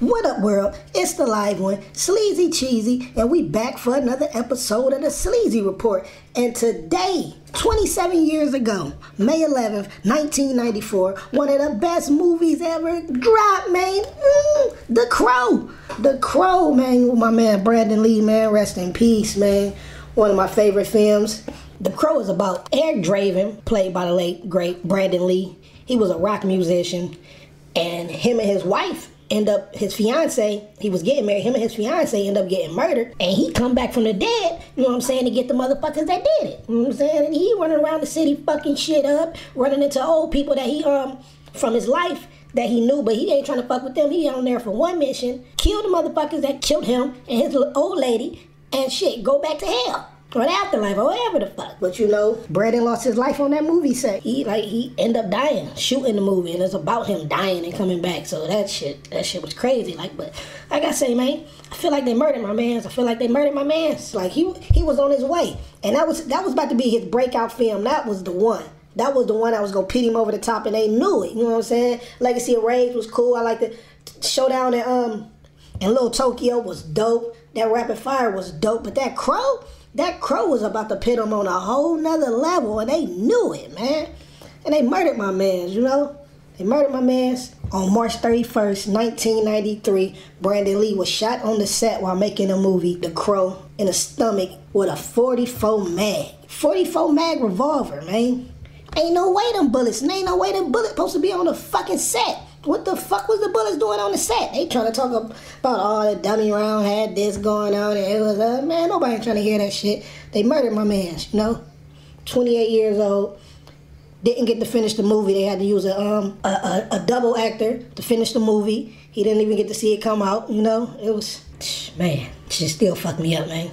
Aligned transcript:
What 0.00 0.24
up, 0.26 0.38
world? 0.38 0.78
It's 0.94 1.14
the 1.14 1.26
live 1.26 1.58
one, 1.58 1.82
Sleazy 1.92 2.50
Cheesy, 2.50 3.12
and 3.16 3.28
we 3.28 3.42
back 3.42 3.78
for 3.78 3.96
another 3.96 4.28
episode 4.32 4.92
of 4.92 5.02
the 5.02 5.10
Sleazy 5.10 5.60
Report. 5.60 6.06
And 6.36 6.54
today, 6.54 7.34
27 7.54 8.24
years 8.24 8.54
ago, 8.54 8.92
May 9.18 9.40
11th, 9.40 9.88
1994, 10.04 11.18
one 11.32 11.48
of 11.48 11.60
the 11.60 11.76
best 11.80 12.12
movies 12.12 12.62
ever 12.62 13.00
dropped, 13.10 13.70
man. 13.70 14.04
Mm, 14.04 14.76
the 14.88 15.06
Crow. 15.10 15.68
The 15.98 16.18
Crow, 16.18 16.72
man. 16.72 17.18
My 17.18 17.32
man 17.32 17.64
Brandon 17.64 18.00
Lee, 18.00 18.20
man. 18.20 18.50
Rest 18.50 18.78
in 18.78 18.92
peace, 18.92 19.36
man. 19.36 19.74
One 20.14 20.30
of 20.30 20.36
my 20.36 20.46
favorite 20.46 20.86
films. 20.86 21.44
The 21.80 21.90
Crow 21.90 22.20
is 22.20 22.28
about 22.28 22.68
Eric 22.72 23.02
Draven, 23.02 23.64
played 23.64 23.92
by 23.92 24.06
the 24.06 24.14
late, 24.14 24.48
great 24.48 24.84
Brandon 24.84 25.26
Lee. 25.26 25.58
He 25.86 25.96
was 25.96 26.10
a 26.10 26.16
rock 26.16 26.44
musician, 26.44 27.16
and 27.74 28.08
him 28.08 28.38
and 28.38 28.48
his 28.48 28.62
wife 28.62 29.10
end 29.30 29.48
up 29.48 29.74
his 29.74 29.94
fiance 29.94 30.66
he 30.80 30.88
was 30.90 31.02
getting 31.02 31.26
married 31.26 31.42
him 31.42 31.54
and 31.54 31.62
his 31.62 31.74
fiance 31.74 32.26
end 32.26 32.38
up 32.38 32.48
getting 32.48 32.74
murdered 32.74 33.14
and 33.20 33.36
he 33.36 33.52
come 33.52 33.74
back 33.74 33.92
from 33.92 34.04
the 34.04 34.12
dead 34.12 34.62
you 34.76 34.82
know 34.82 34.88
what 34.88 34.94
i'm 34.94 35.00
saying 35.00 35.24
to 35.24 35.30
get 35.30 35.48
the 35.48 35.54
motherfuckers 35.54 36.06
that 36.06 36.24
did 36.24 36.50
it 36.50 36.64
you 36.68 36.74
know 36.74 36.80
what 36.82 36.90
i'm 36.92 36.96
saying 36.96 37.26
and 37.26 37.34
he 37.34 37.54
running 37.58 37.78
around 37.78 38.00
the 38.00 38.06
city 38.06 38.34
fucking 38.34 38.74
shit 38.74 39.04
up 39.04 39.36
running 39.54 39.82
into 39.82 40.02
old 40.02 40.32
people 40.32 40.54
that 40.54 40.66
he 40.66 40.82
um 40.84 41.18
from 41.52 41.74
his 41.74 41.86
life 41.86 42.26
that 42.54 42.68
he 42.68 42.80
knew 42.80 43.02
but 43.02 43.14
he 43.14 43.32
ain't 43.32 43.44
trying 43.44 43.60
to 43.60 43.66
fuck 43.66 43.82
with 43.82 43.94
them 43.94 44.10
he 44.10 44.28
on 44.28 44.44
there 44.44 44.60
for 44.60 44.70
one 44.70 44.98
mission 44.98 45.44
kill 45.56 45.82
the 45.82 45.88
motherfuckers 45.88 46.40
that 46.40 46.62
killed 46.62 46.86
him 46.86 47.14
and 47.28 47.42
his 47.42 47.54
old 47.74 47.98
lady 47.98 48.48
and 48.72 48.90
shit 48.90 49.22
go 49.22 49.40
back 49.40 49.58
to 49.58 49.66
hell 49.66 50.08
or 50.34 50.42
the 50.42 50.50
afterlife 50.50 50.96
or 50.98 51.04
whatever 51.04 51.38
the 51.38 51.46
fuck. 51.46 51.76
But 51.80 51.98
you 51.98 52.06
know, 52.06 52.38
Brandon 52.50 52.84
lost 52.84 53.04
his 53.04 53.16
life 53.16 53.40
on 53.40 53.52
that 53.52 53.64
movie 53.64 53.94
set. 53.94 54.22
He 54.22 54.44
like 54.44 54.64
he 54.64 54.92
end 54.98 55.16
up 55.16 55.30
dying 55.30 55.74
shooting 55.74 56.16
the 56.16 56.20
movie, 56.20 56.52
and 56.52 56.62
it's 56.62 56.74
about 56.74 57.06
him 57.06 57.28
dying 57.28 57.64
and 57.64 57.74
coming 57.74 58.02
back. 58.02 58.26
So 58.26 58.46
that 58.46 58.68
shit, 58.68 59.10
that 59.10 59.24
shit 59.24 59.42
was 59.42 59.54
crazy. 59.54 59.94
Like, 59.94 60.16
but 60.16 60.34
like 60.70 60.84
I 60.84 60.90
say, 60.90 61.14
man, 61.14 61.44
I 61.70 61.74
feel 61.74 61.90
like 61.90 62.04
they 62.04 62.14
murdered 62.14 62.42
my 62.42 62.52
man's. 62.52 62.84
I 62.84 62.90
feel 62.90 63.04
like 63.04 63.18
they 63.18 63.28
murdered 63.28 63.54
my 63.54 63.64
man's. 63.64 64.14
Like 64.14 64.32
he 64.32 64.52
he 64.54 64.82
was 64.82 64.98
on 64.98 65.10
his 65.10 65.24
way, 65.24 65.56
and 65.82 65.96
that 65.96 66.06
was 66.06 66.26
that 66.26 66.44
was 66.44 66.52
about 66.52 66.68
to 66.70 66.76
be 66.76 66.90
his 66.90 67.04
breakout 67.06 67.52
film. 67.52 67.84
That 67.84 68.06
was 68.06 68.22
the 68.22 68.32
one. 68.32 68.64
That 68.96 69.14
was 69.14 69.26
the 69.26 69.34
one 69.34 69.52
that 69.52 69.62
was 69.62 69.72
gonna 69.72 69.86
pit 69.86 70.04
him 70.04 70.16
over 70.16 70.32
the 70.32 70.38
top, 70.38 70.66
and 70.66 70.74
they 70.74 70.88
knew 70.88 71.22
it. 71.22 71.32
You 71.32 71.44
know 71.44 71.50
what 71.50 71.56
I'm 71.56 71.62
saying? 71.62 72.00
Legacy 72.20 72.54
of 72.54 72.64
Rage 72.64 72.94
was 72.94 73.06
cool. 73.06 73.34
I 73.34 73.42
like 73.42 73.60
the 73.60 73.74
showdown 74.20 74.74
at 74.74 74.86
um 74.86 75.30
and 75.80 75.92
Little 75.92 76.10
Tokyo 76.10 76.58
was 76.58 76.82
dope. 76.82 77.36
That 77.54 77.70
Rapid 77.70 77.98
Fire 77.98 78.30
was 78.30 78.52
dope, 78.52 78.84
but 78.84 78.94
that 78.96 79.16
Crow 79.16 79.64
that 79.94 80.20
crow 80.20 80.48
was 80.48 80.62
about 80.62 80.88
to 80.90 80.96
pit 80.96 81.18
him 81.18 81.32
on 81.32 81.46
a 81.46 81.58
whole 81.58 81.96
nother 81.96 82.30
level, 82.30 82.80
and 82.80 82.90
they 82.90 83.06
knew 83.06 83.52
it, 83.52 83.74
man. 83.74 84.08
And 84.64 84.74
they 84.74 84.82
murdered 84.82 85.16
my 85.16 85.30
mans, 85.30 85.74
you 85.74 85.82
know? 85.82 86.16
They 86.56 86.64
murdered 86.64 86.92
my 86.92 87.00
mans. 87.00 87.54
On 87.70 87.92
March 87.92 88.16
31st, 88.16 88.88
1993, 88.88 90.16
Brandon 90.40 90.80
Lee 90.80 90.94
was 90.94 91.08
shot 91.08 91.42
on 91.42 91.58
the 91.58 91.66
set 91.66 92.00
while 92.02 92.16
making 92.16 92.50
a 92.50 92.56
movie, 92.56 92.96
The 92.96 93.10
Crow, 93.10 93.62
in 93.76 93.86
the 93.86 93.92
stomach 93.92 94.50
with 94.72 94.88
a 94.88 94.96
44 94.96 95.84
mag. 95.84 96.34
44 96.48 97.12
mag 97.12 97.42
revolver, 97.42 98.02
man. 98.02 98.52
Ain't 98.96 99.14
no 99.14 99.30
way 99.30 99.44
them 99.52 99.70
bullets, 99.70 100.02
ain't 100.02 100.24
no 100.24 100.36
way 100.36 100.52
them 100.52 100.72
bullets 100.72 100.90
supposed 100.90 101.14
to 101.14 101.20
be 101.20 101.32
on 101.32 101.46
the 101.46 101.54
fucking 101.54 101.98
set. 101.98 102.40
What 102.68 102.84
the 102.84 102.96
fuck 102.96 103.28
was 103.28 103.40
the 103.40 103.48
bullets 103.48 103.78
doing 103.78 103.98
on 103.98 104.12
the 104.12 104.18
set? 104.18 104.52
They 104.52 104.66
trying 104.66 104.84
to 104.84 104.92
talk 104.92 105.10
about 105.10 105.80
all 105.80 106.06
oh, 106.06 106.14
the 106.14 106.20
dummy 106.20 106.52
round 106.52 106.84
had 106.84 107.16
this 107.16 107.38
going 107.38 107.74
on, 107.74 107.96
and 107.96 108.04
it 108.04 108.20
was 108.20 108.38
uh, 108.38 108.60
man, 108.60 108.90
nobody 108.90 109.24
trying 109.24 109.36
to 109.36 109.42
hear 109.42 109.56
that 109.56 109.72
shit. 109.72 110.04
They 110.32 110.42
murdered 110.42 110.74
my 110.74 110.84
man, 110.84 111.16
you 111.32 111.38
know. 111.38 111.64
28 112.26 112.68
years 112.68 112.98
old, 112.98 113.40
didn't 114.22 114.44
get 114.44 114.60
to 114.60 114.66
finish 114.66 114.92
the 114.92 115.02
movie. 115.02 115.32
They 115.32 115.44
had 115.44 115.60
to 115.60 115.64
use 115.64 115.86
a 115.86 115.98
um 115.98 116.38
a, 116.44 116.48
a, 116.48 116.88
a 116.96 117.06
double 117.06 117.38
actor 117.38 117.78
to 117.78 118.02
finish 118.02 118.32
the 118.34 118.40
movie. 118.40 118.94
He 119.12 119.24
didn't 119.24 119.40
even 119.40 119.56
get 119.56 119.68
to 119.68 119.74
see 119.74 119.94
it 119.94 120.02
come 120.02 120.20
out. 120.20 120.50
You 120.50 120.60
know, 120.60 120.94
it 121.02 121.14
was 121.14 121.46
man, 121.96 122.28
shit 122.50 122.68
still 122.68 122.94
fucked 122.94 123.18
me 123.18 123.34
up, 123.34 123.48
man. 123.48 123.70